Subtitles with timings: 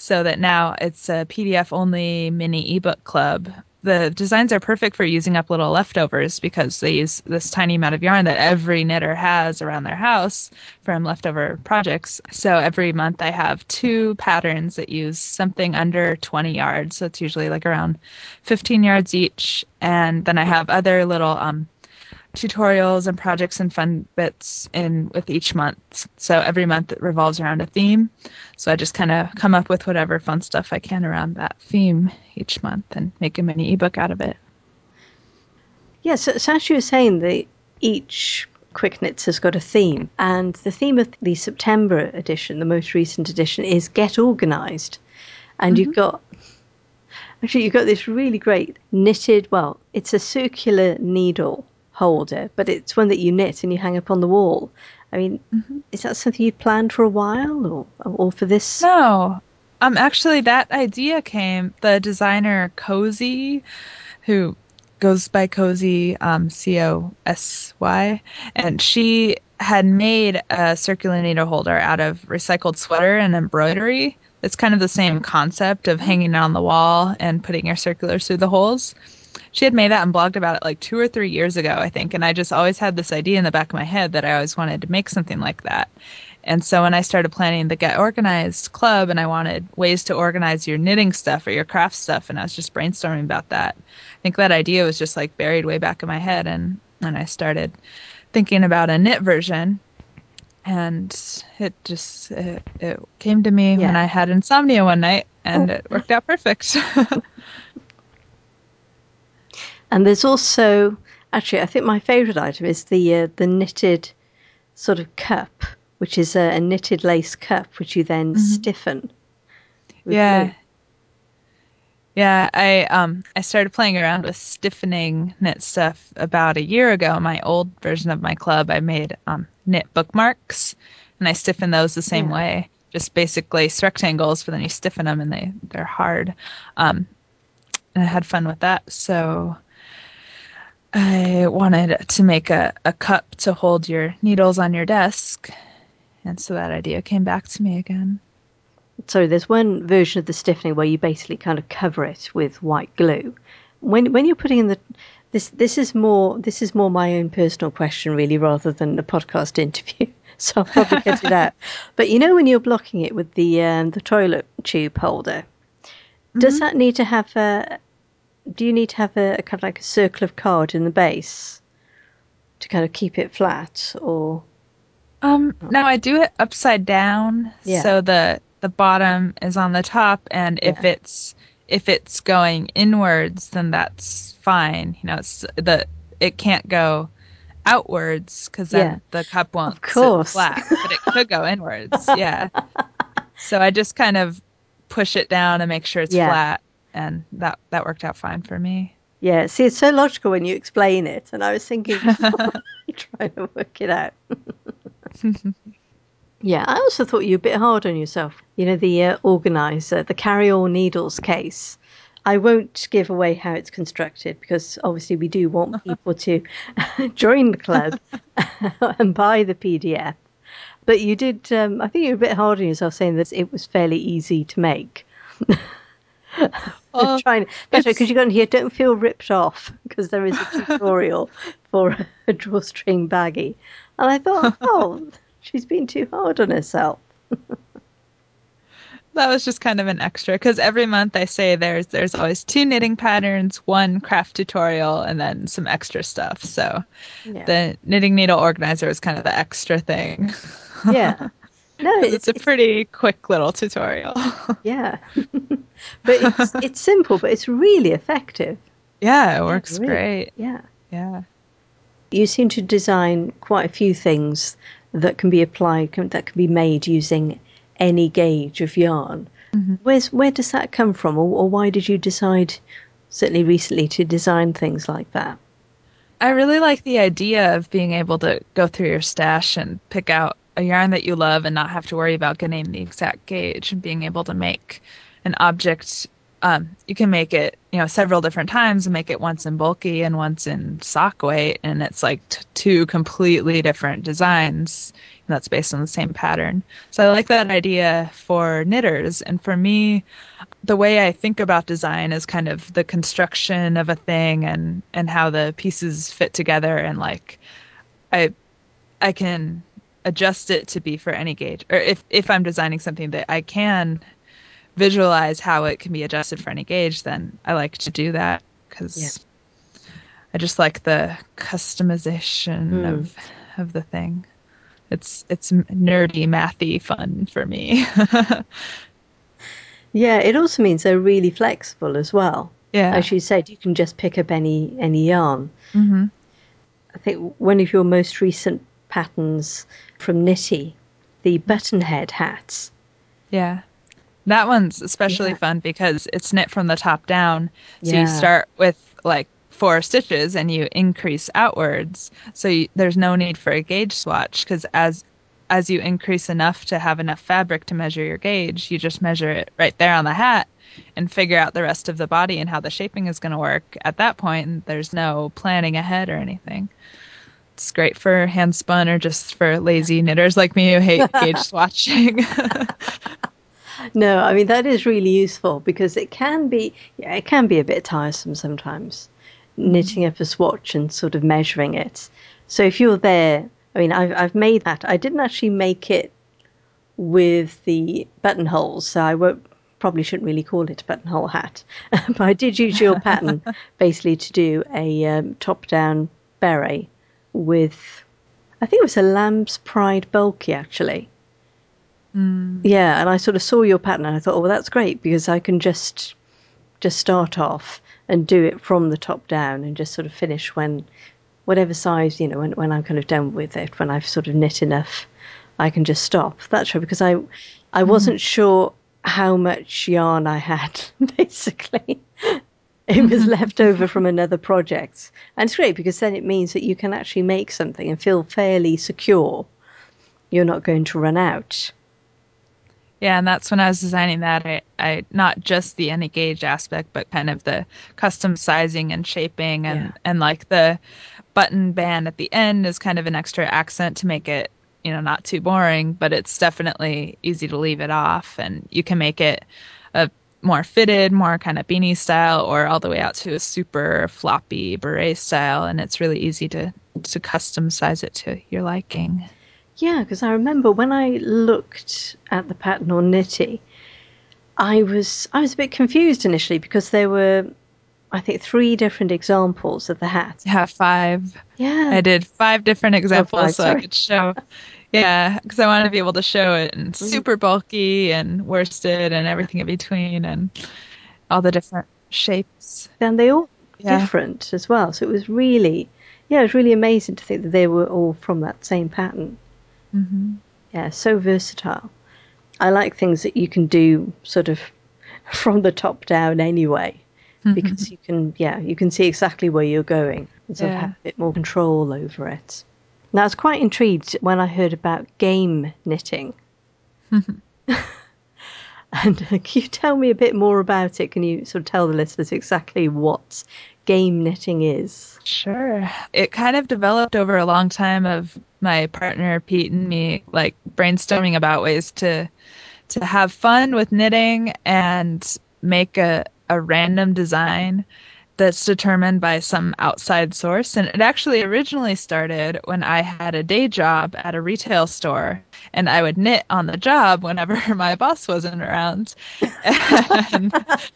[0.01, 3.51] so that now it's a PDF only mini ebook club
[3.83, 7.95] the designs are perfect for using up little leftovers because they use this tiny amount
[7.95, 10.51] of yarn that every knitter has around their house
[10.83, 12.21] from leftover projects.
[12.31, 16.98] So every month I have two patterns that use something under 20 yards.
[16.98, 17.98] So it's usually like around
[18.44, 19.65] 15 yards each.
[19.81, 21.68] And then I have other little um,
[22.33, 26.07] tutorials and projects and fun bits in with each month.
[26.18, 28.10] So every month it revolves around a theme.
[28.57, 31.57] So I just kind of come up with whatever fun stuff I can around that
[31.60, 34.38] theme each month and make a mini ebook out of it.
[36.04, 37.48] Yes, yeah, so, so as you were saying, the
[37.81, 42.66] each Quick Knits has got a theme, and the theme of the September edition, the
[42.66, 44.98] most recent edition, is get organized.
[45.60, 45.84] And mm-hmm.
[45.84, 46.22] you've got
[47.44, 49.50] actually you've got this really great knitted.
[49.51, 51.66] Well, it's a circular needle
[52.06, 54.71] holder, but it's one that you knit and you hang up on the wall.
[55.13, 55.80] I mean, mm-hmm.
[55.92, 58.81] is that something you planned for a while, or or for this?
[58.81, 59.42] No,
[59.81, 63.63] um, actually, that idea came the designer Cosy,
[64.21, 64.56] who
[65.00, 68.21] goes by Cosy, um, C O S Y,
[68.56, 74.18] and she had made a circular needle holder out of recycled sweater and embroidery.
[74.42, 77.75] It's kind of the same concept of hanging it on the wall and putting your
[77.75, 78.95] circulars through the holes
[79.51, 81.89] she had made that and blogged about it like two or three years ago, I
[81.89, 82.13] think.
[82.13, 84.33] And I just always had this idea in the back of my head that I
[84.33, 85.89] always wanted to make something like that.
[86.44, 90.15] And so when I started planning the Get Organized Club and I wanted ways to
[90.15, 93.75] organize your knitting stuff or your craft stuff, and I was just brainstorming about that,
[93.77, 96.48] I think that idea was just like buried way back in my head.
[96.48, 97.71] And, and I started
[98.31, 99.80] thinking about a knit version.
[100.63, 103.88] And it just it, it came to me yeah.
[103.88, 105.74] when I had insomnia one night, and oh.
[105.74, 106.77] it worked out perfect.
[109.92, 110.98] And there's also
[111.34, 114.12] actually, I think my favourite item is the uh, the knitted
[114.76, 115.64] sort of cup,
[116.00, 118.40] which is a, a knitted lace cup, which you then mm-hmm.
[118.40, 119.12] stiffen.
[120.06, 120.46] Yeah.
[120.46, 120.54] Glue.
[122.16, 127.20] Yeah, I um I started playing around with stiffening knit stuff about a year ago.
[127.20, 130.76] My old version of my club, I made um knit bookmarks,
[131.20, 132.34] and I stiffen those the same yeah.
[132.34, 132.70] way.
[132.92, 136.34] Just basically rectangles, but then you stiffen them and they they're hard.
[136.76, 137.08] Um,
[137.96, 138.92] and I had fun with that.
[138.92, 139.56] So
[140.94, 145.50] I wanted to make a, a cup to hold your needles on your desk.
[146.26, 148.20] And so that idea came back to me again.
[149.08, 152.62] So there's one version of the stiffening where you basically kind of cover it with
[152.62, 153.34] white glue.
[153.80, 154.77] When when you're putting in the
[155.32, 159.04] this this is more this is more my own personal question really rather than a
[159.04, 160.08] podcast interview.
[160.38, 161.54] So I'll probably get it out.
[161.96, 165.46] But you know when you're blocking it with the um, the toilet tube holder,
[166.38, 166.60] does mm-hmm.
[166.60, 167.80] that need to have a,
[168.53, 170.83] do you need to have a, a, kind of like a circle of card in
[170.83, 171.62] the base
[172.60, 174.43] to kind of keep it flat or
[175.21, 177.81] um no i do it upside down yeah.
[177.81, 180.91] so the the bottom is on the top and if yeah.
[180.91, 181.36] it's
[181.67, 185.86] if it's going inwards then that's fine you know it's the
[186.19, 187.10] it can't go
[187.65, 189.00] outwards because then yeah.
[189.12, 190.29] the cup won't of course.
[190.29, 192.50] sit flat but it could go inwards yeah
[193.38, 194.41] so i just kind of
[194.89, 196.62] push it down and make sure it's flat
[196.93, 198.95] and that that worked out fine for me.
[199.21, 201.98] Yeah, see, it's so logical when you explain it, and I was thinking,
[202.95, 204.13] trying to work it out.
[206.41, 208.41] yeah, I also thought you were a bit hard on yourself.
[208.55, 211.77] You know, the uh, organizer, the carry-all needles case.
[212.25, 216.43] I won't give away how it's constructed because obviously we do want people to
[217.15, 218.00] join the club
[219.00, 220.15] and buy the PDF.
[220.86, 223.33] But you did, um, I think you were a bit hard on yourself saying that
[223.33, 225.05] it was fairly easy to make.
[226.94, 230.38] Oh, trying right because you got in here don't feel ripped off because there is
[230.38, 231.30] a tutorial
[231.72, 231.96] for
[232.28, 233.56] a drawstring baggie.
[233.98, 235.10] And i thought oh
[235.40, 237.00] she's been too hard on herself.
[239.14, 242.44] That was just kind of an extra because every month i say there's there's always
[242.44, 246.44] two knitting patterns one craft tutorial and then some extra stuff.
[246.44, 246.84] So
[247.24, 247.46] yeah.
[247.46, 250.34] the knitting needle organizer is kind of the extra thing.
[250.92, 251.30] Yeah.
[251.82, 254.14] No, it's, it's, a pretty quick little tutorial.
[254.64, 254.98] yeah,
[256.04, 258.58] but it's it's simple, but it's really effective.
[259.02, 260.32] Yeah, it works really, great.
[260.38, 260.62] Yeah,
[260.92, 261.24] yeah.
[262.12, 264.58] You seem to design quite a few things
[264.94, 267.40] that can be applied, can, that can be made using
[267.78, 269.28] any gauge of yarn.
[269.54, 269.76] Mm-hmm.
[269.84, 272.54] Where's where does that come from, or, or why did you decide,
[273.10, 275.38] certainly recently, to design things like that?
[276.22, 280.10] I really like the idea of being able to go through your stash and pick
[280.12, 283.26] out a yarn that you love and not have to worry about getting the exact
[283.26, 284.82] gauge and being able to make
[285.25, 286.08] an object
[286.44, 289.58] um, you can make it you know several different times and make it once in
[289.58, 294.92] bulky and once in sock weight and it's like t- two completely different designs
[295.28, 296.63] and that's based on the same pattern.
[296.90, 300.04] So i like that idea for knitters and for me
[300.63, 304.82] the way i think about design is kind of the construction of a thing and
[304.94, 307.40] and how the pieces fit together and like
[308.12, 308.34] i
[309.01, 309.62] i can
[310.06, 313.42] adjust it to be for any gauge or if if i'm designing something that i
[313.42, 314.00] can
[314.75, 318.42] visualize how it can be adjusted for any gauge then i like to do that
[318.70, 319.10] because yeah.
[320.34, 322.94] i just like the customization mm.
[322.94, 323.16] of
[323.58, 324.25] of the thing
[324.90, 327.86] it's it's nerdy mathy fun for me
[329.94, 333.75] yeah it also means they're really flexible as well yeah as you said you can
[333.75, 336.06] just pick up any any yarn mm-hmm.
[336.96, 339.66] i think one of your most recent patterns
[339.98, 340.75] from Knitty,
[341.24, 342.72] the button head hats.
[343.32, 343.62] Yeah.
[344.28, 345.38] That one's especially yeah.
[345.38, 347.50] fun because it's knit from the top down.
[347.84, 348.01] So yeah.
[348.01, 352.12] you start with like four stitches and you increase outwards.
[352.34, 355.04] So you, there's no need for a gauge swatch because as
[355.51, 359.30] as you increase enough to have enough fabric to measure your gauge, you just measure
[359.30, 360.48] it right there on the hat
[360.96, 363.38] and figure out the rest of the body and how the shaping is going to
[363.38, 364.48] work at that point.
[364.48, 366.70] And there's no planning ahead or anything.
[367.54, 371.36] It's great for hand spun or just for lazy knitters like me who hate gauge
[371.36, 372.25] swatching.
[373.94, 377.60] no, I mean that is really useful because it can be yeah, it can be
[377.60, 379.10] a bit tiresome sometimes
[379.58, 382.10] knitting up a swatch and sort of measuring it.
[382.48, 384.84] So if you're there, I mean I've I've made that.
[384.88, 386.12] I didn't actually make it
[386.98, 389.46] with the buttonholes, so I won't
[389.82, 391.64] probably shouldn't really call it a buttonhole hat.
[391.92, 393.42] but I did use your pattern
[393.78, 396.08] basically to do a um, top down
[396.40, 396.88] beret
[397.34, 398.04] with,
[398.62, 401.10] I think it was a Lamb's Pride bulky actually.
[402.15, 402.62] Mm.
[402.63, 405.01] Yeah, and I sort of saw your pattern and I thought, oh, well, that's great
[405.01, 406.15] because I can just
[406.80, 410.56] just start off and do it from the top down and just sort of finish
[410.56, 410.84] when
[411.46, 414.27] whatever size, you know, when, when I'm kind of done with it, when I've sort
[414.27, 415.06] of knit enough,
[415.60, 416.39] I can just stop.
[416.50, 417.18] That's right, because I
[417.72, 418.22] I wasn't mm.
[418.22, 420.82] sure how much yarn I had,
[421.18, 422.00] basically
[422.96, 425.12] it was left over from another project.
[425.38, 428.24] And it's great because then it means that you can actually make something and feel
[428.24, 429.46] fairly secure.
[430.30, 431.72] You're not going to run out.
[433.01, 434.46] Yeah, and that's when I was designing that.
[434.46, 437.65] I, I not just the any gauge aspect, but kind of the
[437.96, 439.91] custom sizing and shaping, and yeah.
[440.05, 440.79] and like the
[441.34, 444.51] button band at the end is kind of an extra accent to make it,
[444.84, 445.93] you know, not too boring.
[445.93, 449.46] But it's definitely easy to leave it off, and you can make it
[449.96, 450.08] a
[450.43, 454.08] more fitted, more kind of beanie style, or all the way out to a super
[454.10, 459.27] floppy beret style, and it's really easy to to custom size it to your liking.
[459.82, 463.62] Yeah, because I remember when I looked at the pattern on Knitty,
[464.58, 467.48] I was I was a bit confused initially because there were
[468.12, 470.44] I think three different examples of the hat.
[470.46, 471.36] Yeah, five.
[471.58, 471.92] Yeah.
[471.94, 474.34] I did five different examples oh, five, so I could show
[474.92, 477.06] yeah, because I wanted to be able to show it in mm-hmm.
[477.06, 480.50] super bulky and worsted and everything in between and
[481.30, 482.90] all the different shapes.
[483.00, 484.00] And they all yeah.
[484.00, 484.92] different as well.
[484.92, 485.88] So it was really,
[486.28, 489.38] yeah, it was really amazing to think that they were all from that same pattern.
[489.95, 490.33] Mm-hmm.
[490.74, 491.89] Yeah, so versatile.
[492.60, 494.60] I like things that you can do sort of
[495.31, 497.00] from the top down anyway,
[497.43, 497.53] mm-hmm.
[497.53, 500.75] because you can, yeah, you can see exactly where you're going and sort yeah.
[500.75, 502.63] of have a bit more control over it.
[503.13, 506.33] Now, I was quite intrigued when I heard about game knitting.
[507.12, 507.36] and
[509.24, 511.12] uh, can you tell me a bit more about it?
[511.12, 513.43] Can you sort of tell the listeners exactly what
[513.86, 515.19] game knitting is?
[515.25, 515.89] Sure.
[516.13, 520.56] It kind of developed over a long time of my partner Pete and me like
[520.75, 522.30] brainstorming about ways to
[522.89, 527.86] to have fun with knitting and make a, a random design
[528.41, 530.75] that's determined by some outside source.
[530.75, 535.43] And it actually originally started when I had a day job at a retail store
[535.74, 539.13] and I would knit on the job whenever my boss wasn't around.
[539.41, 540.50] I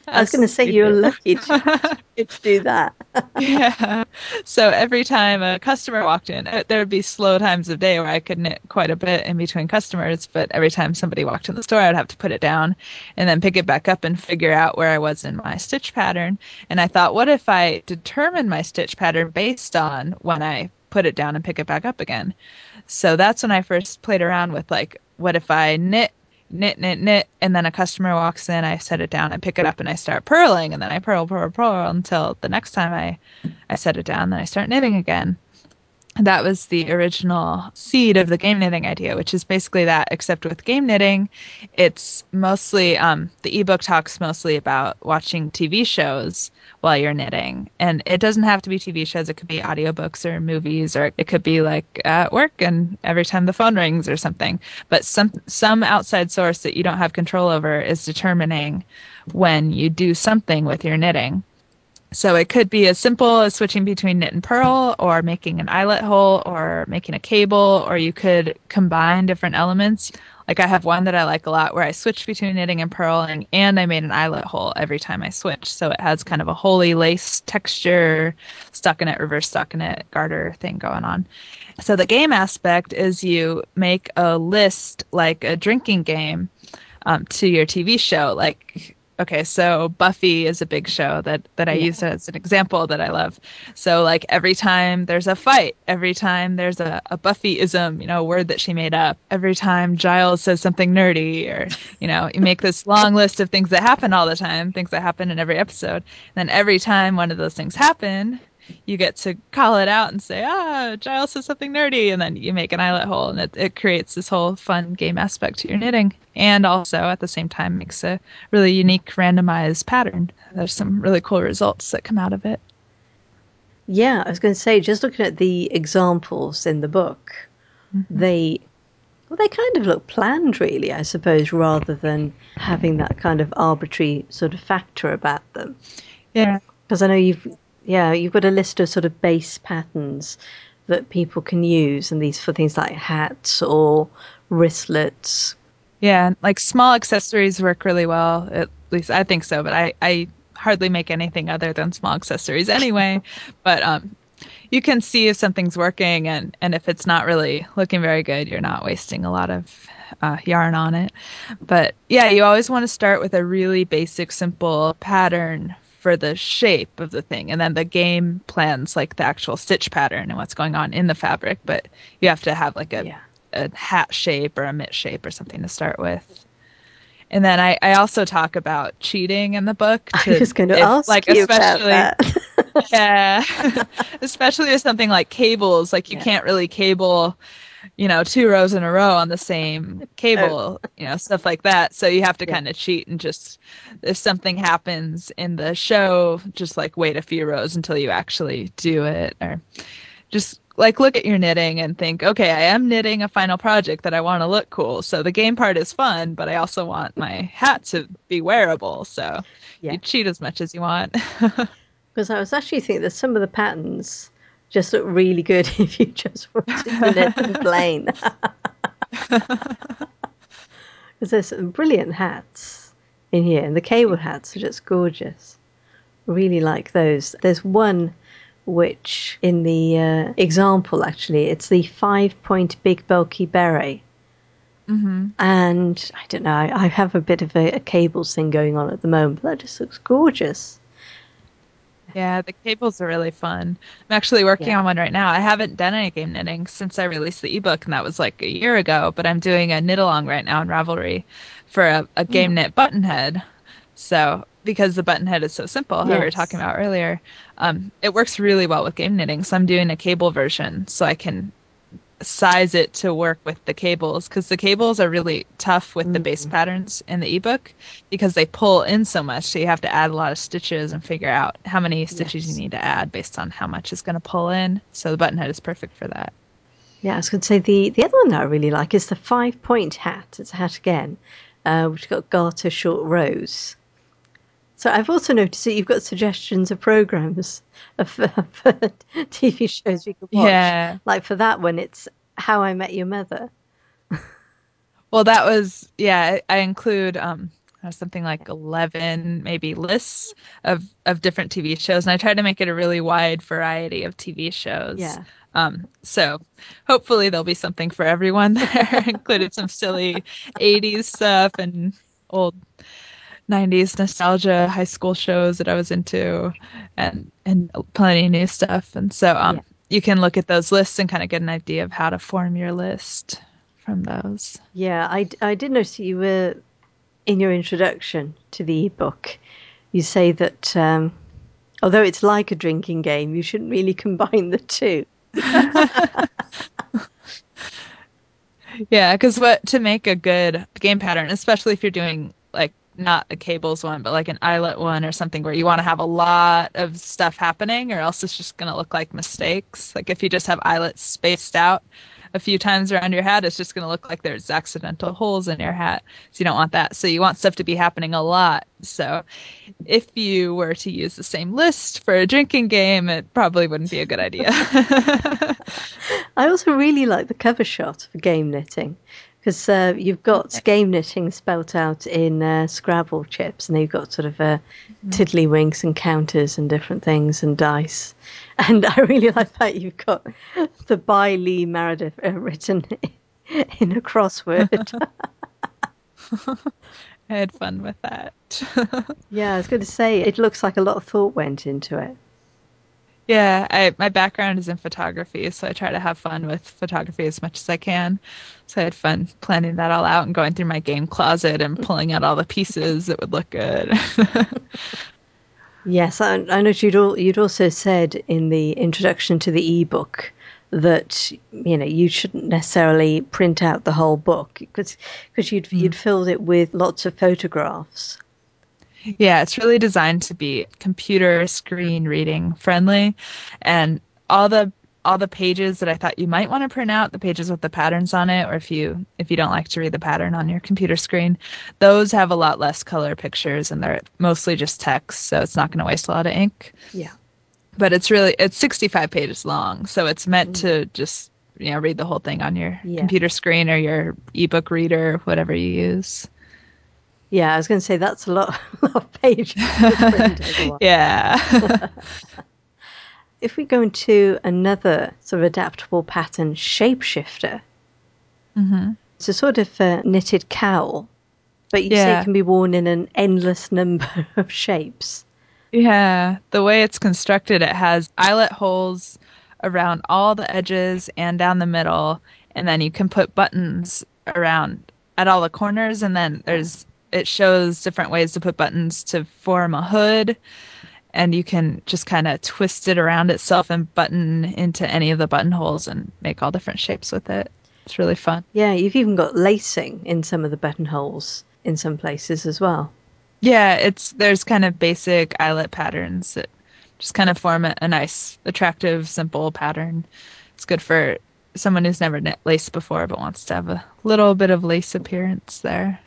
[0.08, 2.96] was going to say you're lucky to, to do that.
[3.38, 4.04] yeah.
[4.44, 8.00] So every time a customer walked in, uh, there would be slow times of day
[8.00, 11.48] where I could knit quite a bit in between customers, but every time somebody walked
[11.48, 12.76] in the store, I'd have to put it down
[13.18, 15.94] and then pick it back up and figure out where I was in my stitch
[15.94, 16.38] pattern.
[16.70, 21.06] And I thought, what if I determine my stitch pattern based on when I put
[21.06, 22.34] it down and pick it back up again?
[22.88, 26.12] So that's when I first played around with like, what if I knit,
[26.50, 29.60] knit, knit, knit, and then a customer walks in, I set it down, I pick
[29.60, 32.72] it up, and I start purling, and then I purl, purl, purl until the next
[32.72, 33.20] time I,
[33.70, 35.38] I set it down, then I start knitting again
[36.20, 40.46] that was the original seed of the game knitting idea, which is basically that, except
[40.46, 41.28] with game knitting,
[41.74, 46.52] it's mostly um, the ebook talks mostly about watching TV shows
[46.86, 47.68] while you're knitting.
[47.80, 51.12] And it doesn't have to be TV shows, it could be audiobooks or movies, or
[51.18, 54.60] it could be like at work and every time the phone rings or something.
[54.90, 58.84] But some some outside source that you don't have control over is determining
[59.32, 61.42] when you do something with your knitting.
[62.12, 65.68] So it could be as simple as switching between knit and purl, or making an
[65.70, 70.12] eyelet hole, or making a cable, or you could combine different elements.
[70.48, 72.92] Like I have one that I like a lot where I switch between knitting and
[72.92, 75.72] purling, and I made an eyelet hole every time I switch.
[75.72, 78.36] So it has kind of a holy lace texture,
[78.72, 81.26] stockinette, reverse stockinette, garter thing going on.
[81.80, 86.50] So the game aspect is you make a list like a drinking game
[87.06, 88.34] um, to your TV show.
[88.36, 91.86] Like okay, so Buffy is a big show that that I yeah.
[91.86, 93.40] use as an example that I love.
[93.74, 98.22] So like every time there's a fight, every time there's a, a Buffyism, you know,
[98.22, 101.68] a word that she made up, every time Giles says something nerdy, or
[102.00, 104.90] you know, you make this long list of things that happen all the time, things
[104.90, 106.04] that happen in every episode.
[106.36, 108.40] And then every time one of those things happen,
[108.86, 112.36] you get to call it out and say, ah, Giles says something nerdy, and then
[112.36, 115.68] you make an eyelet hole, and it, it creates this whole fun game aspect to
[115.68, 118.20] your knitting, and also at the same time makes a
[118.52, 120.32] really unique randomized pattern.
[120.54, 122.60] There's some really cool results that come out of it.
[123.88, 127.34] Yeah, I was going to say, just looking at the examples in the book,
[127.96, 128.18] mm-hmm.
[128.18, 128.60] they
[129.30, 133.52] well, they kind of look planned, really, I suppose, rather than having that kind of
[133.58, 135.76] arbitrary sort of factor about them.
[136.34, 136.60] Yeah.
[136.88, 137.48] Because I know you've
[137.86, 140.38] yeah, you've got a list of sort of base patterns
[140.88, 144.08] that people can use, and these for things like hats or
[144.50, 145.56] wristlets.
[146.00, 148.50] Yeah, like small accessories work really well.
[148.52, 152.70] At least I think so, but I, I hardly make anything other than small accessories
[152.70, 153.22] anyway.
[153.64, 154.16] but um,
[154.70, 158.48] you can see if something's working, and, and if it's not really looking very good,
[158.48, 159.88] you're not wasting a lot of
[160.22, 161.12] uh, yarn on it.
[161.62, 166.36] But yeah, you always want to start with a really basic, simple pattern for the
[166.36, 170.38] shape of the thing and then the game plans like the actual stitch pattern and
[170.38, 171.88] what's going on in the fabric but
[172.22, 173.20] you have to have like a, yeah.
[173.54, 176.46] a hat shape or a mitt shape or something to start with
[177.32, 180.12] and then I, I also talk about cheating in the book.
[180.26, 182.92] To, I was going to if, ask like, you especially, about that.
[182.92, 183.84] yeah,
[184.22, 185.92] especially with something like cables.
[185.92, 186.24] Like you yeah.
[186.24, 187.36] can't really cable
[187.98, 190.90] you know, two rows in a row on the same cable, oh.
[190.98, 191.94] you know, stuff like that.
[191.94, 192.54] So you have to yeah.
[192.54, 193.60] kind of cheat and just,
[194.02, 198.72] if something happens in the show, just like wait a few rows until you actually
[198.78, 199.36] do it.
[199.42, 199.62] Or
[200.30, 204.04] just like look at your knitting and think, okay, I am knitting a final project
[204.04, 205.02] that I want to look cool.
[205.02, 209.06] So the game part is fun, but I also want my hat to be wearable.
[209.06, 209.42] So
[209.82, 209.94] yeah.
[209.94, 211.16] you cheat as much as you want.
[212.16, 214.32] Because I was actually thinking that some of the patterns
[214.76, 218.10] just look really good if you just wanted to knit them plain.
[219.30, 220.10] Because
[221.22, 222.94] there's some brilliant hats
[223.32, 225.58] in here, and the cable hats are just gorgeous.
[226.26, 227.36] Really like those.
[227.42, 228.14] There's one
[228.66, 234.02] which, in the uh, example, actually, it's the five point big bulky beret.
[234.90, 235.28] Mm-hmm.
[235.40, 238.76] And I don't know, I, I have a bit of a, a cables thing going
[238.78, 240.80] on at the moment, but that just looks gorgeous.
[242.16, 243.78] Yeah, the cables are really fun.
[244.10, 244.80] I'm actually working yeah.
[244.80, 245.30] on one right now.
[245.30, 248.42] I haven't done any game knitting since I released the ebook, and that was like
[248.42, 249.12] a year ago.
[249.14, 251.26] But I'm doing a knit along right now in Ravelry
[251.66, 252.56] for a, a game mm.
[252.56, 253.44] knit button head.
[253.96, 256.08] So because the button head is so simple, yes.
[256.08, 257.20] how we were talking about earlier,
[257.58, 259.44] um, it works really well with game knitting.
[259.44, 261.52] So I'm doing a cable version, so I can
[262.22, 266.14] size it to work with the cables because the cables are really tough with mm-hmm.
[266.14, 266.52] the base mm-hmm.
[266.52, 267.74] patterns in the ebook
[268.10, 270.94] because they pull in so much so you have to add a lot of stitches
[270.94, 272.56] and figure out how many stitches yes.
[272.56, 275.18] you need to add based on how much is going to pull in so the
[275.18, 276.32] button head is perfect for that
[277.02, 279.08] yeah i was going to say the, the other one that i really like is
[279.08, 281.18] the five point hat it's a hat again
[281.66, 283.76] uh, which got garter short rows
[284.76, 287.62] so I've also noticed that you've got suggestions of programs
[287.98, 290.46] of, for TV shows we could watch.
[290.46, 290.98] Yeah.
[291.06, 292.08] Like for that one, it's
[292.38, 293.50] How I Met Your Mother.
[295.12, 296.40] well, that was yeah.
[296.50, 297.52] I, include um
[297.92, 300.34] something like eleven maybe lists
[300.64, 304.04] of of different TV shows, and I tried to make it a really wide variety
[304.04, 305.00] of TV shows.
[305.00, 305.24] Yeah.
[305.54, 306.40] Um, so
[306.86, 309.04] hopefully there'll be something for everyone there.
[309.08, 310.24] Included some silly
[310.60, 311.94] '80s stuff and
[312.30, 312.56] old
[313.50, 316.52] 90s nostalgia high school shows that I was into
[316.98, 321.00] and and plenty of new stuff and so um you can look at those lists
[321.00, 323.42] and kind of get an idea of how to form your list
[323.78, 324.58] from those.
[324.74, 326.56] Yeah, I, I did notice you were
[327.26, 329.38] in your introduction to the ebook.
[329.92, 331.14] You say that um,
[331.84, 335.06] although it's like a drinking game, you shouldn't really combine the two.
[338.90, 343.26] yeah, because what to make a good game pattern, especially if you're doing like not
[343.30, 346.00] a cables one, but like an eyelet one or something where you want to have
[346.00, 349.96] a lot of stuff happening, or else it's just going to look like mistakes.
[349.96, 351.84] Like if you just have eyelets spaced out
[352.34, 355.48] a few times around your hat, it's just going to look like there's accidental holes
[355.48, 356.04] in your hat.
[356.32, 356.96] So you don't want that.
[356.96, 358.68] So you want stuff to be happening a lot.
[358.82, 359.24] So
[359.86, 363.90] if you were to use the same list for a drinking game, it probably wouldn't
[363.90, 364.48] be a good idea.
[366.38, 368.98] I also really like the cover shot for game knitting
[369.46, 374.12] because uh, you've got game knitting spelt out in uh, Scrabble chips, and you've got
[374.12, 375.10] sort of uh, mm-hmm.
[375.12, 378.16] tiddlywinks and counters and different things and dice.
[378.58, 380.26] And I really like that you've got
[380.88, 382.86] the by Lee Meredith uh, written
[383.80, 385.00] in a crossword.
[387.30, 388.34] I had fun with that.
[389.30, 392.00] yeah, I was going to say it looks like a lot of thought went into
[392.00, 392.18] it.
[393.28, 397.26] Yeah, I, my background is in photography, so I try to have fun with photography
[397.26, 398.20] as much as I can.
[398.68, 401.82] So I had fun planning that all out and going through my game closet and
[401.82, 403.92] pulling out all the pieces that would look good.
[405.86, 410.32] yes, I, I know you'd, all, you'd also said in the introduction to the ebook
[410.72, 414.98] that you know you shouldn't necessarily print out the whole book because
[415.32, 415.80] because you'd mm.
[415.80, 418.18] you'd filled it with lots of photographs
[419.18, 423.16] yeah, it's really designed to be computer screen reading friendly,
[423.62, 424.72] and all the
[425.06, 427.62] all the pages that I thought you might want to print out, the pages with
[427.62, 430.34] the patterns on it, or if you if you don't like to read the pattern
[430.34, 431.38] on your computer screen,
[431.80, 435.72] those have a lot less color pictures and they're mostly just text, so it's not
[435.72, 436.74] going to waste a lot of ink.
[436.92, 437.12] Yeah.
[437.78, 440.62] But it's really it's 65 pages long, so it's meant mm.
[440.62, 443.00] to just you know read the whole thing on your yeah.
[443.00, 446.28] computer screen or your ebook reader, whatever you use.
[447.30, 449.56] Yeah, I was going to say that's a lot, a lot of pages.
[450.82, 451.90] yeah.
[453.42, 457.62] if we go into another sort of adaptable pattern, shapeshifter,
[458.58, 458.92] mm-hmm.
[459.16, 461.08] it's a sort of a knitted cowl,
[461.72, 462.04] but you yeah.
[462.04, 465.26] say it can be worn in an endless number of shapes.
[465.72, 469.20] Yeah, the way it's constructed, it has eyelet holes
[469.64, 474.92] around all the edges and down the middle, and then you can put buttons around
[475.18, 476.86] at all the corners, and then there's
[477.16, 480.36] it shows different ways to put buttons to form a hood
[481.14, 485.18] and you can just kind of twist it around itself and button into any of
[485.18, 487.50] the buttonholes and make all different shapes with it.
[487.86, 488.44] It's really fun.
[488.52, 492.92] Yeah, you've even got lacing in some of the buttonholes in some places as well.
[493.40, 496.50] Yeah, it's there's kind of basic eyelet patterns that
[497.00, 500.06] just kind of form a, a nice, attractive, simple pattern.
[500.56, 501.18] It's good for
[501.56, 504.96] someone who's never knit lace before but wants to have a little bit of lace
[504.96, 506.00] appearance there.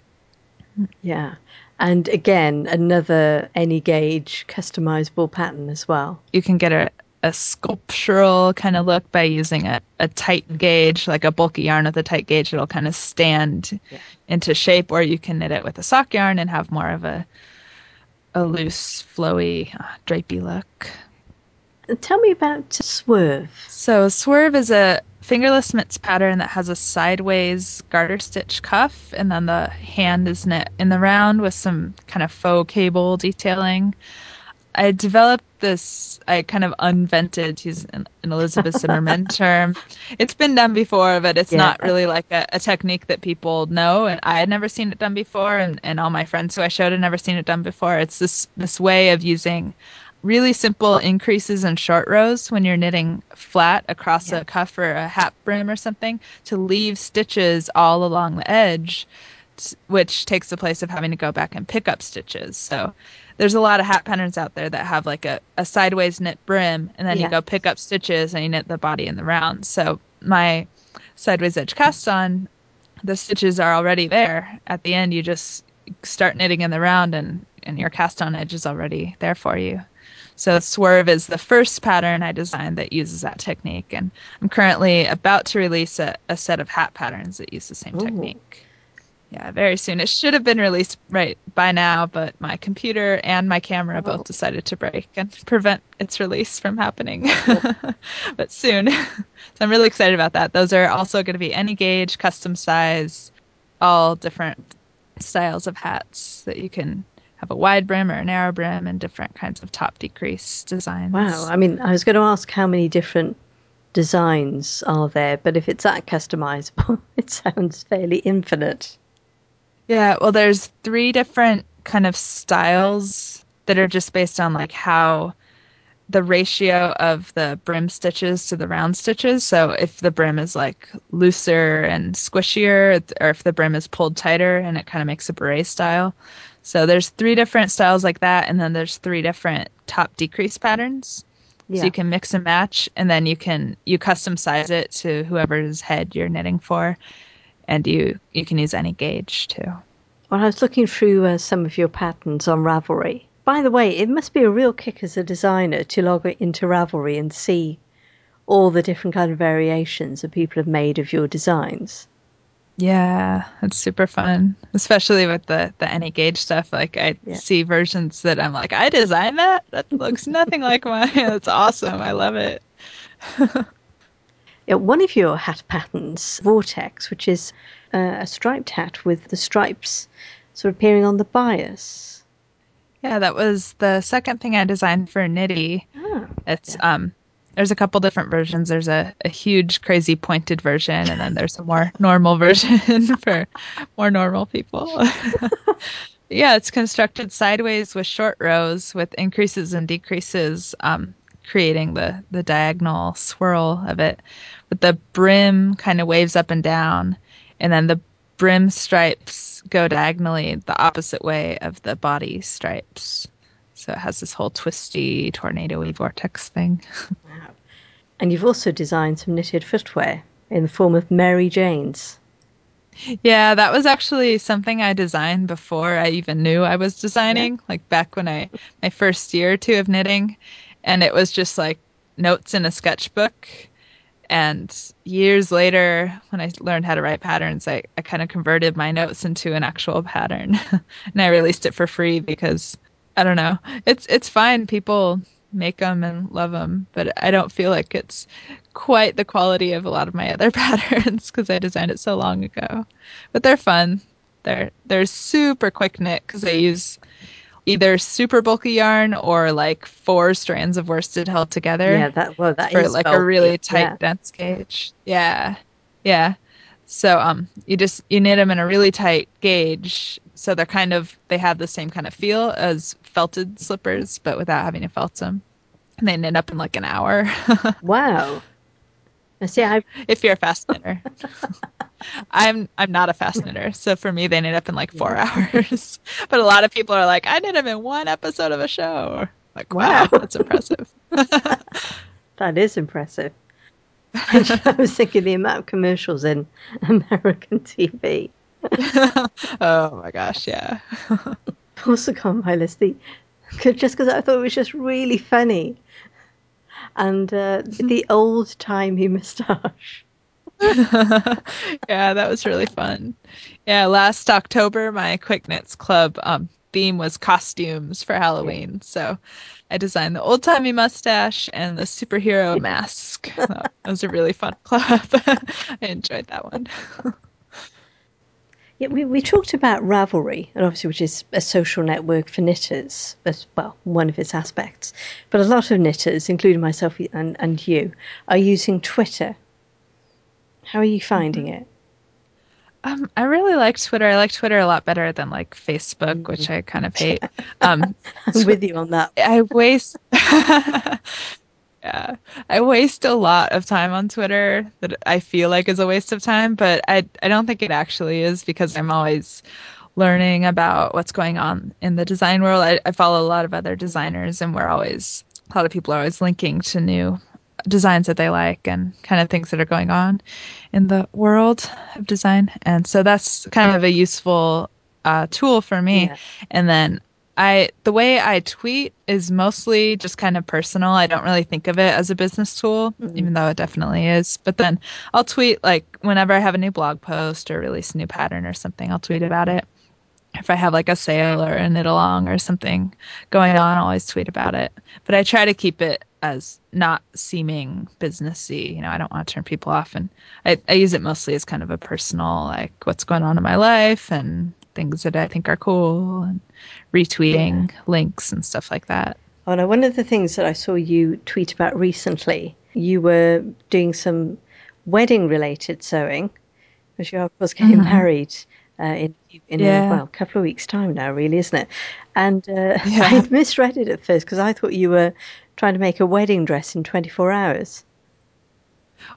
[1.02, 1.34] Yeah.
[1.80, 6.20] And again, another any gauge customizable pattern as well.
[6.32, 6.90] You can get a,
[7.22, 11.84] a sculptural kind of look by using a, a tight gauge, like a bulky yarn
[11.84, 12.52] with a tight gauge.
[12.52, 13.98] It'll kind of stand yeah.
[14.26, 17.04] into shape, or you can knit it with a sock yarn and have more of
[17.04, 17.26] a
[18.34, 20.90] a loose, flowy, uh, drapey look.
[22.00, 23.50] Tell me about Swerve.
[23.68, 29.30] So Swerve is a fingerless mitts pattern that has a sideways garter stitch cuff, and
[29.30, 33.94] then the hand is knit in the round with some kind of faux cable detailing.
[34.74, 39.74] I developed this, I kind of unvented, to use an, an Elizabeth Zimmermann term.
[40.18, 41.58] It's been done before, but it's yeah.
[41.58, 44.06] not really like a, a, technique that people know.
[44.06, 46.68] And I had never seen it done before, and, and all my friends who I
[46.68, 47.98] showed had never seen it done before.
[47.98, 49.74] It's this, this way of using
[50.22, 54.40] really simple increases in short rows when you're knitting flat across yeah.
[54.40, 59.06] a cuff or a hat brim or something to leave stitches all along the edge
[59.88, 62.92] which takes the place of having to go back and pick up stitches so
[63.36, 66.38] there's a lot of hat patterns out there that have like a, a sideways knit
[66.46, 67.24] brim and then yeah.
[67.24, 70.66] you go pick up stitches and you knit the body in the round so my
[71.16, 72.48] sideways edge cast on
[73.04, 75.64] the stitches are already there at the end you just
[76.02, 79.56] start knitting in the round and and your cast on edge is already there for
[79.56, 79.80] you
[80.38, 85.04] so Swerve is the first pattern I designed that uses that technique, and I'm currently
[85.06, 88.04] about to release a, a set of hat patterns that use the same Ooh.
[88.04, 88.64] technique.
[89.30, 89.98] Yeah, very soon.
[89.98, 94.00] It should have been released right by now, but my computer and my camera oh.
[94.00, 97.24] both decided to break and prevent its release from happening.
[97.26, 97.74] Oh.
[98.36, 98.88] but soon.
[98.90, 99.24] so
[99.60, 100.52] I'm really excited about that.
[100.52, 103.32] Those are also going to be any gauge, custom size,
[103.80, 104.76] all different
[105.18, 107.04] styles of hats that you can
[107.38, 111.12] have a wide brim or a narrow brim and different kinds of top decrease designs.
[111.12, 111.46] Wow.
[111.48, 113.36] I mean, I was going to ask how many different
[113.92, 115.38] designs are there?
[115.38, 118.96] But if it's that customizable, it sounds fairly infinite.
[119.88, 125.34] Yeah, well, there's three different kind of styles that are just based on like how
[126.10, 129.44] the ratio of the brim stitches to the round stitches.
[129.44, 134.16] So if the brim is like looser and squishier, or if the brim is pulled
[134.16, 136.14] tighter, and it kind of makes a beret style.
[136.68, 141.24] So there's three different styles like that, and then there's three different top decrease patterns.
[141.68, 141.80] Yeah.
[141.80, 145.24] So you can mix and match, and then you can you custom size it to
[145.24, 146.98] whoever's head you're knitting for,
[147.66, 149.72] and you you can use any gauge too.
[150.28, 153.96] Well, I was looking through uh, some of your patterns on Ravelry, by the way,
[153.96, 157.78] it must be a real kick as a designer to log into Ravelry and see
[158.46, 162.08] all the different kind of variations that people have made of your designs.
[162.80, 166.72] Yeah, it's super fun, especially with the the any gauge stuff.
[166.72, 167.34] Like I yeah.
[167.34, 169.64] see versions that I'm like, I designed that.
[169.70, 171.10] That looks nothing like mine.
[171.16, 172.00] It's awesome.
[172.00, 172.62] I love it.
[174.68, 177.52] yeah, one of your hat patterns, Vortex, which is
[177.92, 180.08] uh, a striped hat with the stripes
[180.54, 182.22] sort of appearing on the bias.
[183.02, 185.84] Yeah, that was the second thing I designed for Knitty.
[185.96, 186.94] Oh, it's yeah.
[186.94, 187.12] um
[187.58, 188.68] there's a couple different versions.
[188.68, 193.48] There's a, a huge crazy pointed version and then there's a more normal version for
[193.96, 194.88] more normal people.
[196.30, 201.12] yeah, it's constructed sideways with short rows with increases and decreases, um,
[201.50, 204.22] creating the, the diagonal swirl of it.
[204.68, 207.16] But the brim kind of waves up and down,
[207.58, 207.98] and then the
[208.36, 213.26] brim stripes go diagonally the opposite way of the body stripes.
[213.78, 216.82] So it has this whole twisty, tornado vortex thing.
[217.28, 217.50] wow.
[218.20, 222.18] And you've also designed some knitted footwear in the form of Mary Jane's.
[223.22, 227.60] Yeah, that was actually something I designed before I even knew I was designing, yeah.
[227.68, 228.50] like back when I
[228.82, 230.36] my first year or two of knitting,
[230.82, 231.78] and it was just like
[232.16, 233.46] notes in a sketchbook
[234.30, 238.76] and years later, when I learned how to write patterns, I, I kind of converted
[238.76, 242.76] my notes into an actual pattern, and I released it for free because
[243.18, 244.66] I don't know, it's it's fine.
[244.66, 245.20] People
[245.52, 248.26] make them and love them, but I don't feel like it's
[248.74, 252.16] quite the quality of a lot of my other patterns because I designed it so
[252.16, 252.86] long ago.
[253.32, 254.00] But they're fun.
[254.44, 256.98] They're they're super quick knit because I use
[257.66, 261.90] either super bulky yarn or like four strands of worsted held together.
[261.92, 263.18] Yeah, that well that for like bulky.
[263.18, 263.96] a really tight yeah.
[263.98, 264.92] dense gauge.
[265.06, 265.56] Yeah,
[266.04, 266.34] yeah.
[266.86, 270.92] So um, you just you knit them in a really tight gauge, so they're kind
[270.92, 274.88] of they have the same kind of feel as felted slippers, but without having to
[274.88, 275.42] felt them.
[275.98, 277.28] And they knit up in like an hour.
[277.82, 278.40] wow.
[279.44, 281.02] See, I if you're a fast knitter.
[282.30, 285.16] I'm I'm not a fast knitter, so for me they knit up in like four
[285.16, 285.98] hours.
[286.28, 288.68] but a lot of people are like, I knit them in one episode of a
[288.68, 289.26] show.
[289.56, 290.88] Like, wow, wow that's impressive.
[291.10, 293.32] that is impressive.
[294.14, 296.46] I was thinking the amount of commercials in
[296.82, 298.30] American TV.
[299.60, 300.80] oh my gosh, yeah.
[301.86, 302.94] also on my list the
[303.62, 305.76] just because I thought it was just really funny,
[306.96, 310.04] and uh, the old timey moustache.
[310.60, 313.14] yeah, that was really fun.
[313.66, 318.80] Yeah, last October, my Quick Knits Club um, theme was costumes for Halloween.
[318.82, 319.16] So
[319.70, 323.32] I designed the old timey mustache and the superhero mask.
[323.36, 325.06] that was a really fun club.
[325.12, 325.38] I
[325.80, 326.66] enjoyed that one.
[328.78, 333.16] Yeah, we, we talked about Ravelry, and obviously, which is a social network for knitters,
[333.24, 334.92] as well, one of its aspects.
[335.30, 337.92] But a lot of knitters, including myself and, and you,
[338.28, 339.34] are using Twitter
[340.68, 341.62] how are you finding mm-hmm.
[341.62, 341.66] it?
[342.84, 344.06] Um, I really like Twitter.
[344.06, 346.30] I like Twitter a lot better than like Facebook, mm-hmm.
[346.30, 347.22] which I kind of hate.
[347.60, 347.94] Um,
[348.26, 349.12] I'm with you on that.
[349.16, 349.96] I waste.
[351.82, 352.16] yeah,
[352.50, 356.12] I waste a lot of time on Twitter that I feel like is a waste
[356.12, 359.42] of time, but I I don't think it actually is because I'm always
[359.96, 362.62] learning about what's going on in the design world.
[362.62, 365.94] I, I follow a lot of other designers, and we're always a lot of people
[365.94, 367.18] are always linking to new
[367.66, 370.20] designs that they like and kind of things that are going on
[370.72, 372.50] in the world of design.
[372.62, 374.70] And so that's kind of a useful
[375.04, 376.06] uh, tool for me.
[376.06, 376.16] Yeah.
[376.50, 377.00] And then
[377.38, 380.90] I the way I tweet is mostly just kind of personal.
[380.90, 383.16] I don't really think of it as a business tool, mm-hmm.
[383.16, 384.36] even though it definitely is.
[384.38, 384.78] But then
[385.14, 388.44] I'll tweet like whenever I have a new blog post or release a new pattern
[388.44, 389.64] or something, I'll tweet about it.
[390.34, 392.92] If I have like a sale or a knit along or something
[393.30, 394.72] going on, I'll always tweet about it.
[395.04, 398.74] But I try to keep it as not seeming businessy.
[398.74, 400.08] You know, I don't want to turn people off, and
[400.44, 403.44] I, I use it mostly as kind of a personal, like what's going on in
[403.44, 406.40] my life and things that I think are cool, and
[406.94, 407.80] retweeting yeah.
[407.88, 409.16] links and stuff like that.
[409.48, 409.66] Oh no!
[409.66, 414.38] One of the things that I saw you tweet about recently, you were doing some
[414.86, 416.30] wedding related sewing,
[416.96, 417.96] because you're, of course, getting mm-hmm.
[417.96, 418.32] married
[418.78, 419.14] uh, in,
[419.48, 419.86] in yeah.
[419.86, 421.68] a well, couple of weeks' time now, really, isn't it?
[422.14, 423.08] And uh, yeah.
[423.10, 425.12] I misread it at first because I thought you were
[425.56, 427.84] trying to make a wedding dress in 24 hours.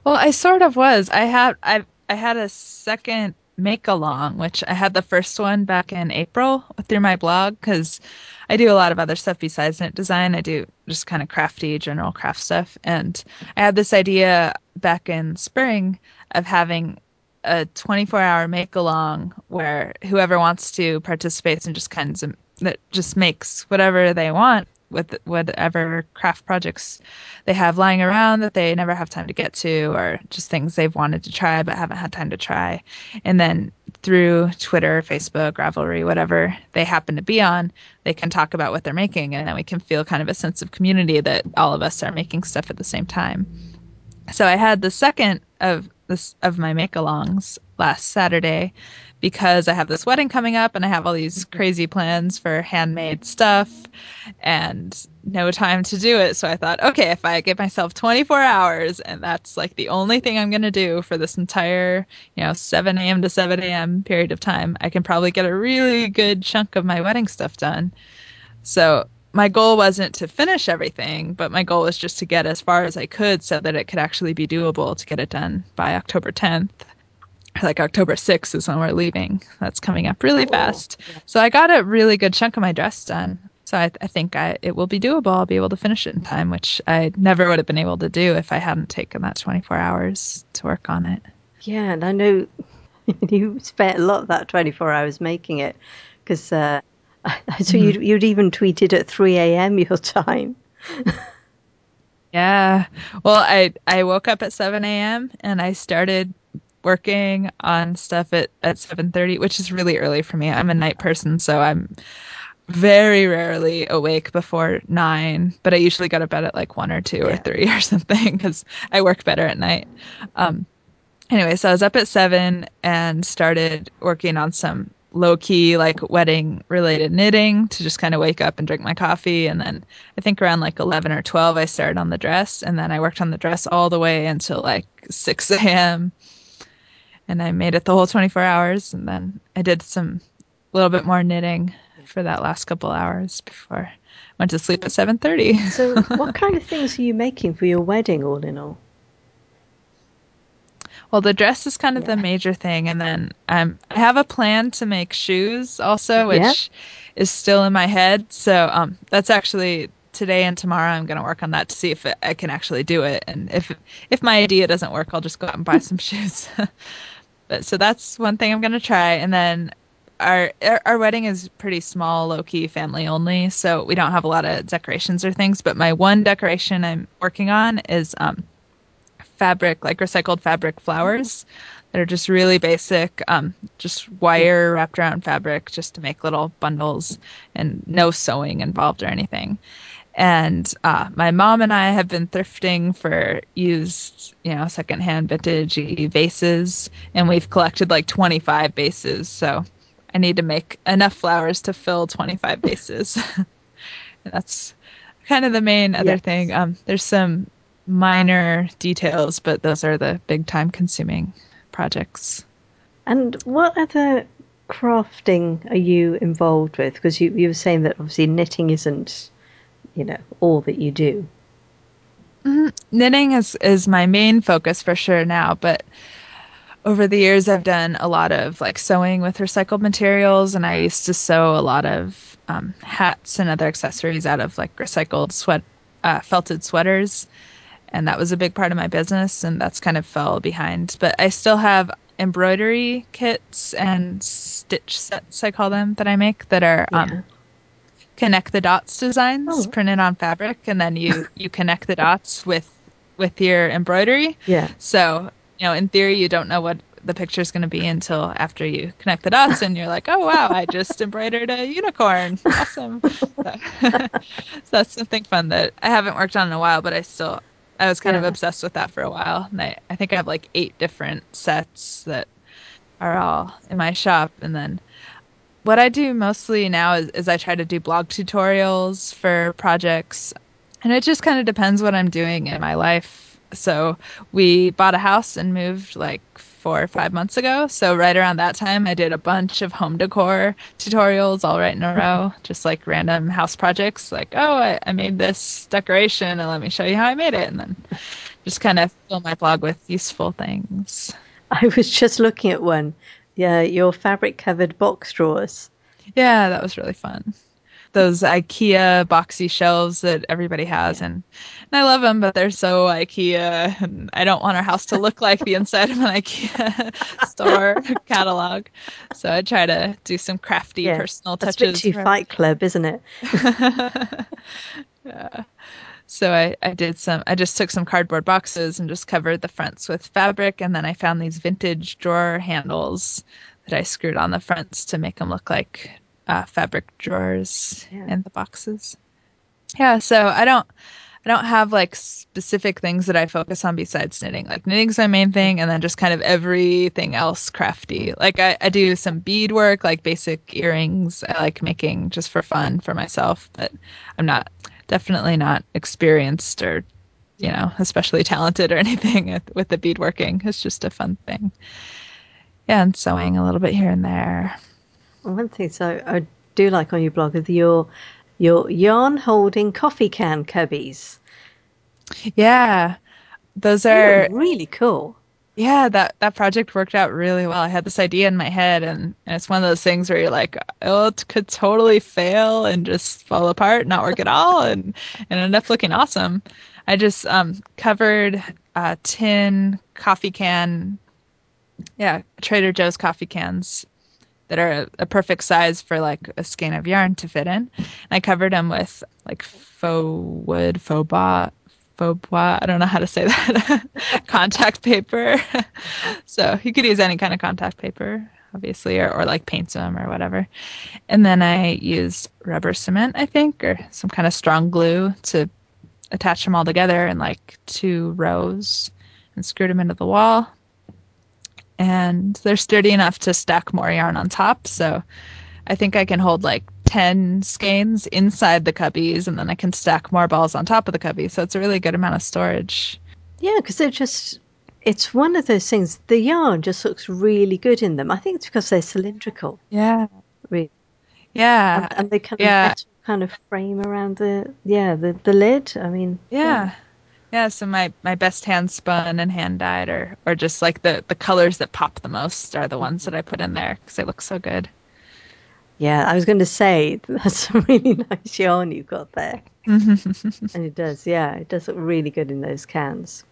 [0.02, 1.08] Well, I sort of was.
[1.10, 5.64] I had I I had a second make along, which I had the first one
[5.64, 8.00] back in April through my blog because
[8.48, 10.34] I do a lot of other stuff besides knit design.
[10.34, 12.76] I do just kind of crafty, general craft stuff.
[12.84, 13.22] And
[13.56, 15.98] I had this idea back in spring
[16.32, 16.98] of having
[17.44, 22.78] a 24 hour make along where whoever wants to participates and just kinds of that
[22.90, 27.00] just makes whatever they want with whatever craft projects
[27.46, 30.76] they have lying around that they never have time to get to, or just things
[30.76, 32.82] they've wanted to try but haven't had time to try.
[33.24, 37.72] And then through Twitter, Facebook, Ravelry, whatever they happen to be on,
[38.04, 40.34] they can talk about what they're making, and then we can feel kind of a
[40.34, 43.46] sense of community that all of us are making stuff at the same time.
[44.32, 48.72] So I had the second of this of my make-alongs last Saturday
[49.22, 51.56] because I have this wedding coming up and I have all these mm-hmm.
[51.56, 53.70] crazy plans for handmade stuff
[54.40, 56.34] and no time to do it.
[56.34, 60.18] So I thought, okay, if I give myself 24 hours and that's like the only
[60.18, 62.04] thing I'm going to do for this entire,
[62.34, 63.22] you know, 7 a.m.
[63.22, 64.02] to 7 a.m.
[64.02, 67.56] period of time, I can probably get a really good chunk of my wedding stuff
[67.56, 67.92] done.
[68.64, 72.60] So my goal wasn't to finish everything, but my goal was just to get as
[72.60, 75.64] far as I could so that it could actually be doable to get it done
[75.76, 76.70] by October 10th
[77.62, 79.42] like October 6th is when we're leaving.
[79.60, 80.52] That's coming up really cool.
[80.52, 81.00] fast.
[81.26, 83.38] So I got a really good chunk of my dress done.
[83.64, 85.32] So I, I think I, it will be doable.
[85.32, 87.98] I'll be able to finish it in time, which I never would have been able
[87.98, 91.22] to do if I hadn't taken that 24 hours to work on it.
[91.62, 92.46] Yeah, and I know
[93.28, 95.76] you spent a lot of that 24 hours making it
[96.22, 96.80] because uh,
[97.24, 97.78] so mm-hmm.
[97.78, 99.78] you'd, you'd even tweeted at 3 a.m.
[99.78, 100.56] your time.
[102.32, 102.86] yeah.
[103.22, 105.30] Well, I, I woke up at 7 a.m.
[105.40, 106.34] and I started
[106.84, 110.50] working on stuff at, at 7.30 which is really early for me.
[110.50, 111.88] I'm a night person so i'm
[112.68, 117.00] very rarely awake before 9 but i usually go to bed at like 1 or
[117.00, 117.24] 2 yeah.
[117.24, 119.86] or 3 or something because i work better at night.
[120.36, 120.66] Um,
[121.30, 126.08] anyway so i was up at 7 and started working on some low key like
[126.08, 129.84] wedding related knitting to just kind of wake up and drink my coffee and then
[130.16, 132.98] i think around like 11 or 12 i started on the dress and then i
[132.98, 136.12] worked on the dress all the way until like 6 a.m
[137.32, 138.92] and I made it the whole 24 hours.
[138.92, 141.72] And then I did some a little bit more knitting
[142.04, 143.92] for that last couple hours before I
[144.38, 145.70] went to sleep at 7:30.
[145.70, 148.76] so, what kind of things are you making for your wedding, all in all?
[151.10, 152.16] Well, the dress is kind of yeah.
[152.16, 156.42] the major thing, and then um, I have a plan to make shoes also, which
[156.42, 156.52] yeah.
[157.16, 158.30] is still in my head.
[158.30, 160.90] So um, that's actually today and tomorrow.
[160.90, 163.24] I'm going to work on that to see if it, I can actually do it,
[163.26, 163.72] and if
[164.10, 166.48] if my idea doesn't work, I'll just go out and buy some shoes.
[167.52, 169.72] But so that's one thing I'm gonna try, and then
[170.20, 170.54] our
[170.86, 174.46] our wedding is pretty small, low key, family only, so we don't have a lot
[174.46, 175.60] of decorations or things.
[175.60, 178.42] But my one decoration I'm working on is um,
[179.36, 181.44] fabric, like recycled fabric flowers
[181.90, 186.52] that are just really basic, um, just wire wrapped around fabric, just to make little
[186.58, 187.18] bundles,
[187.54, 189.58] and no sewing involved or anything.
[190.14, 195.76] And uh, my mom and I have been thrifting for used, you know, secondhand vintage
[196.12, 199.28] vases, and we've collected like 25 vases.
[199.28, 199.64] So
[200.14, 203.16] I need to make enough flowers to fill 25 vases.
[204.24, 204.74] that's
[205.26, 206.20] kind of the main other yes.
[206.20, 206.52] thing.
[206.52, 207.46] Um, there's some
[207.86, 211.32] minor details, but those are the big time consuming
[211.72, 212.44] projects.
[213.06, 214.26] And what other
[214.68, 216.94] crafting are you involved with?
[216.94, 219.30] Because you, you were saying that obviously knitting isn't
[219.94, 221.26] you know all that you do
[222.44, 222.68] mm-hmm.
[222.90, 225.82] knitting is is my main focus for sure now but
[226.84, 230.76] over the years i've done a lot of like sewing with recycled materials and i
[230.76, 235.32] used to sew a lot of um, hats and other accessories out of like recycled
[235.32, 235.62] sweat
[236.02, 237.28] uh, felted sweaters
[237.90, 240.96] and that was a big part of my business and that's kind of fell behind
[240.98, 246.48] but i still have embroidery kits and stitch sets i call them that i make
[246.48, 247.14] that are um, yeah.
[247.16, 247.24] um,
[248.16, 249.70] connect the dots designs oh.
[249.70, 252.70] printed on fabric and then you you connect the dots with
[253.16, 257.40] with your embroidery yeah so you know in theory you don't know what the picture
[257.40, 260.48] is going to be until after you connect the dots and you're like oh wow
[260.50, 263.28] i just embroidered a unicorn awesome so,
[263.80, 264.08] so,
[264.70, 267.40] that's something fun that i haven't worked on in a while but i still
[267.80, 268.18] i was kind yeah.
[268.18, 270.76] of obsessed with that for a while and I, I think i have like eight
[270.78, 272.28] different sets that
[273.00, 274.80] are all in my shop and then
[275.64, 280.34] what I do mostly now is, is I try to do blog tutorials for projects.
[280.82, 283.96] And it just kind of depends what I'm doing in my life So
[284.32, 287.66] we bought a house and moved like four or five months ago.
[287.66, 291.74] So right around that time, I did a bunch of home decor tutorials all right
[291.74, 291.98] in a mm-hmm.
[291.98, 294.12] row, just like random house projects.
[294.12, 297.34] Like, oh, I, I made this decoration, and let me show you how I made
[297.34, 297.76] it, and then
[298.44, 301.12] just kind of fill my blog with useful things.
[301.50, 302.94] I was just looking at one.
[303.34, 305.70] Yeah, your fabric covered box drawers.
[306.14, 307.34] Yeah, that was really fun.
[307.92, 311.06] Those IKEA boxy shelves that everybody has, yeah.
[311.06, 311.22] and,
[311.70, 314.98] and I love them, but they're so IKEA, and I don't want our house to
[314.98, 318.66] look like the inside of an IKEA store catalog.
[319.12, 321.56] So I try to do some crafty yeah, personal touches.
[321.56, 323.02] That's a bit too Fight Club, isn't it?
[325.04, 325.44] yeah.
[326.12, 329.48] So I, I did some, I just took some cardboard boxes and just covered the
[329.48, 330.60] fronts with fabric.
[330.60, 333.24] And then I found these vintage drawer handles
[333.66, 335.90] that I screwed on the fronts to make them look like
[336.28, 338.06] uh, fabric drawers yeah.
[338.08, 338.94] in the boxes.
[339.78, 340.00] Yeah.
[340.00, 340.66] So I don't,
[341.24, 344.46] I don't have like specific things that I focus on besides knitting.
[344.48, 348.12] Like knitting's my main thing, and then just kind of everything else crafty.
[348.18, 351.24] Like I, I do some bead work, like basic earrings.
[351.28, 353.72] I like making just for fun for myself, but
[354.18, 354.50] I'm not
[354.92, 356.84] definitely not experienced or
[357.38, 360.44] you know especially talented or anything with the beadworking.
[360.44, 361.50] It's just a fun thing.
[362.68, 364.56] Yeah and sewing a little bit here and there.
[365.22, 367.86] One thing so i do like on your blog is your
[368.38, 371.18] your yarn holding coffee can cubbies.
[372.34, 372.96] Yeah.
[373.56, 375.16] Those are really cool
[375.56, 377.60] yeah, that that project worked out really well.
[377.60, 380.18] I had this idea in my head, and, and it's one of those things where
[380.18, 384.62] you're like, oh, it could totally fail and just fall apart, not work at all,
[384.62, 384.94] and
[385.28, 386.42] and end up looking awesome.
[386.88, 388.42] I just um, covered
[388.74, 390.98] a tin coffee can,
[391.96, 393.86] yeah, Trader Joe's coffee cans
[394.48, 397.70] that are a, a, perfect size for like a skein of yarn to fit in.
[397.78, 401.50] And I covered them with like faux wood, faux bois,
[402.02, 402.58] faux bois.
[402.60, 403.86] I don't know how to say that.
[404.26, 405.40] contact paper.
[406.26, 409.96] so you could use any kind of contact paper, obviously, or, or like paint some
[409.96, 410.48] or whatever.
[411.08, 415.48] And then I used rubber cement, I think, or some kind of strong glue to
[416.10, 418.90] attach them all together in like two rows
[419.36, 420.48] and screwed them into the wall.
[421.78, 424.66] And they're sturdy enough to stack more yarn on top.
[424.66, 425.02] So
[425.68, 429.72] I think I can hold like 10 skeins inside the cubbies and then I can
[429.72, 431.26] stack more balls on top of the cubby.
[431.26, 433.00] So it's a really good amount of storage.
[433.40, 434.40] Yeah, because they're just,
[434.82, 435.98] it's one of those things.
[436.08, 438.10] The yarn just looks really good in them.
[438.10, 439.58] I think it's because they're cylindrical.
[439.70, 440.06] Yeah.
[440.50, 440.70] Really.
[441.32, 441.84] Yeah.
[441.84, 442.74] And, and they kind of yeah.
[443.06, 445.72] kind of frame around the, yeah, the, the lid.
[445.80, 446.40] I mean, yeah.
[446.40, 446.74] yeah.
[447.32, 451.02] Yeah, so my, my best hand spun and hand dyed, or, or just like the,
[451.08, 452.82] the colors that pop the most are the mm-hmm.
[452.82, 454.68] ones that I put in there because they look so good.
[455.78, 459.42] Yeah, I was going to say that's a really nice yarn you've got there.
[459.66, 463.24] and it does, yeah, it does look really good in those cans.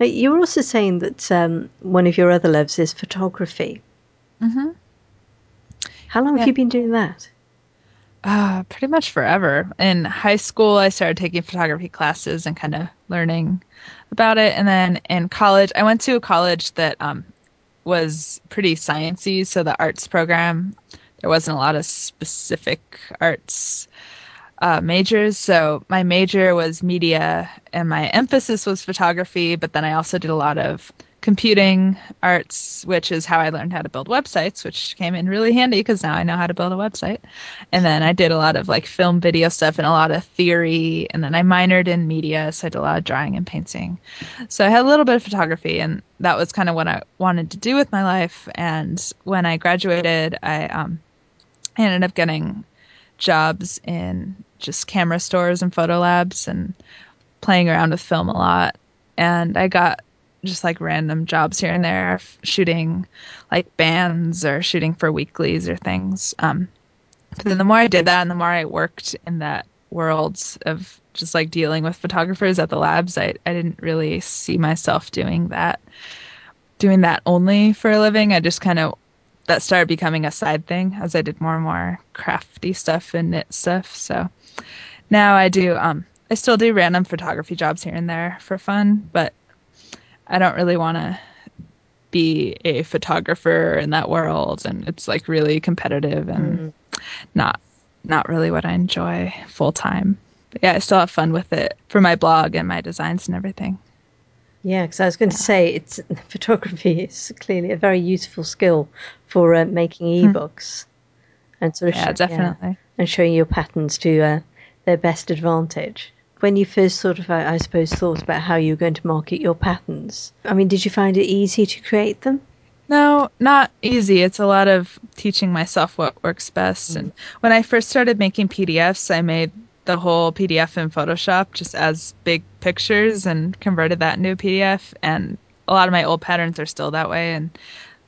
[0.00, 3.80] Now, you were also saying that um, one of your other loves is photography.
[4.42, 4.70] Mm-hmm.
[6.08, 6.40] How long yeah.
[6.40, 7.28] have you been doing that?
[8.24, 9.70] Uh, pretty much forever.
[9.78, 13.62] In high school, I started taking photography classes and kind of learning
[14.10, 14.56] about it.
[14.56, 17.24] And then in college, I went to a college that um,
[17.84, 20.74] was pretty sciencey, so the arts program
[21.24, 23.88] there wasn't a lot of specific arts
[24.58, 25.38] uh, majors.
[25.38, 30.30] So my major was media and my emphasis was photography, but then I also did
[30.30, 30.92] a lot of
[31.24, 35.54] computing arts, which is how I learned how to build websites, which came in really
[35.54, 37.20] handy because now I know how to build a website.
[37.72, 40.22] And then I did a lot of like film video stuff and a lot of
[40.22, 41.06] theory.
[41.12, 43.98] And then I minored in media, so I did a lot of drawing and painting.
[44.48, 47.00] So I had a little bit of photography, and that was kind of what I
[47.16, 48.46] wanted to do with my life.
[48.56, 51.00] And when I graduated, I um,
[51.76, 52.64] I ended up getting
[53.18, 56.74] jobs in just camera stores and photo labs and
[57.40, 58.76] playing around with film a lot.
[59.16, 60.00] And I got
[60.44, 63.06] just like random jobs here and there, shooting
[63.50, 66.34] like bands or shooting for weeklies or things.
[66.40, 66.68] Um,
[67.36, 70.42] but then the more I did that and the more I worked in that world
[70.66, 75.10] of just like dealing with photographers at the labs, I, I didn't really see myself
[75.10, 75.80] doing that,
[76.78, 78.32] doing that only for a living.
[78.32, 78.98] I just kind of
[79.46, 83.30] that started becoming a side thing as I did more and more crafty stuff and
[83.30, 83.94] knit stuff.
[83.94, 84.28] So
[85.10, 89.08] now I do um I still do random photography jobs here and there for fun,
[89.12, 89.32] but
[90.26, 91.18] I don't really want to
[92.10, 97.00] be a photographer in that world and it's like really competitive and mm-hmm.
[97.34, 97.60] not
[98.04, 100.16] not really what I enjoy full time.
[100.50, 103.36] But yeah, I still have fun with it for my blog and my designs and
[103.36, 103.78] everything.
[104.64, 108.88] Yeah, because I was going to say it's photography is clearly a very useful skill
[109.26, 110.34] for uh, making hmm.
[110.34, 110.86] ebooks
[111.60, 114.40] and sort of yeah, show, definitely, yeah, and showing your patterns to uh,
[114.86, 116.12] their best advantage.
[116.40, 119.06] when you first sort of, I, I suppose, thought about how you were going to
[119.06, 122.40] market your patterns, I mean, did you find it easy to create them?
[122.88, 124.22] No, not easy.
[124.22, 126.92] It's a lot of teaching myself what works best.
[126.92, 126.96] Mm.
[126.96, 129.52] And when I first started making PDFs, I made
[129.84, 134.94] the whole PDF in Photoshop just as big pictures and converted that into a PDF.
[135.02, 137.34] And a lot of my old patterns are still that way.
[137.34, 137.50] And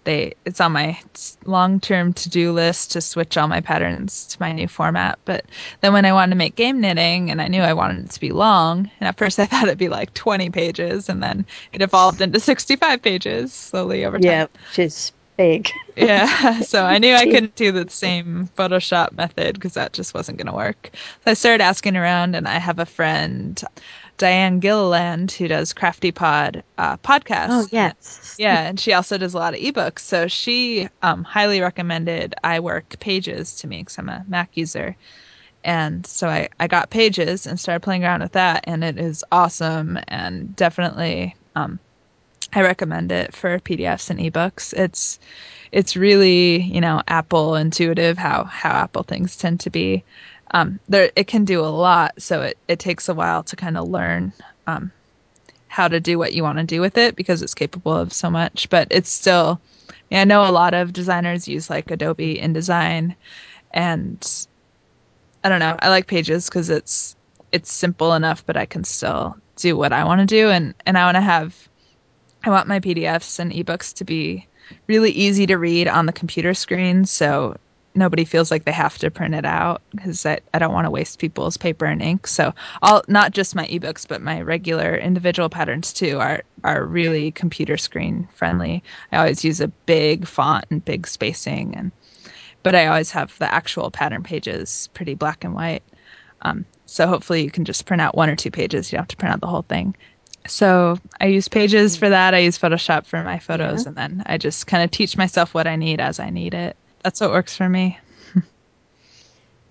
[0.06, 0.98] they it's on my
[1.44, 5.18] long term to do list to switch all my patterns to my new format.
[5.26, 5.44] But
[5.82, 8.20] then when I wanted to make game knitting and I knew I wanted it to
[8.20, 11.82] be long, and at first I thought it'd be like 20 pages, and then it
[11.82, 14.30] evolved into 65 pages slowly over time.
[14.30, 15.70] Yeah, which is big.
[15.96, 20.38] yeah, so I knew I couldn't do the same Photoshop method because that just wasn't
[20.38, 20.90] going to work.
[21.24, 23.62] So I started asking around, and I have a friend
[24.18, 27.48] Diane Gilliland, who does Crafty Pod uh, podcast.
[27.50, 28.36] Oh, yes.
[28.38, 30.00] yeah, and she also does a lot of ebooks.
[30.00, 34.96] So she um, highly recommended iWork Pages to me because I'm a Mac user.
[35.64, 39.24] And so I, I got Pages and started playing around with that, and it is
[39.32, 41.78] awesome and definitely um,
[42.56, 44.72] I recommend it for PDFs and ebooks.
[44.72, 45.20] It's
[45.72, 50.02] it's really you know Apple intuitive how how Apple things tend to be
[50.52, 53.76] um, there it can do a lot, so it, it takes a while to kind
[53.76, 54.32] of learn
[54.66, 54.92] um,
[55.68, 58.30] how to do what you want to do with it because it's capable of so
[58.30, 58.70] much.
[58.70, 59.60] But it's still,
[60.10, 63.14] I know a lot of designers use like Adobe InDesign,
[63.72, 64.46] and
[65.44, 65.76] I don't know.
[65.80, 67.16] I like Pages because it's
[67.52, 70.96] it's simple enough, but I can still do what I want to do, and and
[70.96, 71.68] I want to have,
[72.46, 74.46] I want my PDFs and ebooks to be
[74.86, 77.56] really easy to read on the computer screen, so
[77.96, 80.90] nobody feels like they have to print it out because I, I don't want to
[80.92, 82.28] waste people's paper and ink.
[82.28, 87.32] So all not just my ebooks, but my regular individual patterns too are are really
[87.32, 88.80] computer screen friendly.
[89.10, 91.90] I always use a big font and big spacing, and
[92.62, 95.82] but I always have the actual pattern pages pretty black and white.
[96.42, 98.92] Um, so hopefully you can just print out one or two pages.
[98.92, 99.96] You don't have to print out the whole thing.
[100.46, 102.34] So I use Pages for that.
[102.34, 103.88] I use Photoshop for my photos, yeah.
[103.88, 106.76] and then I just kind of teach myself what I need as I need it
[107.06, 107.96] that's what works for me.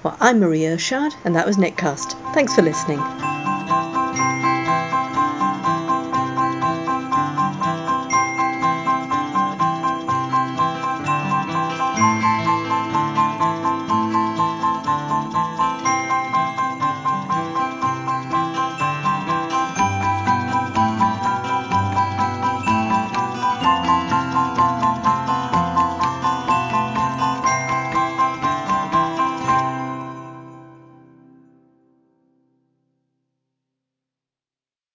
[0.02, 2.34] Well, I'm Marie Irshad and that was Knitcast.
[2.34, 3.00] Thanks for listening.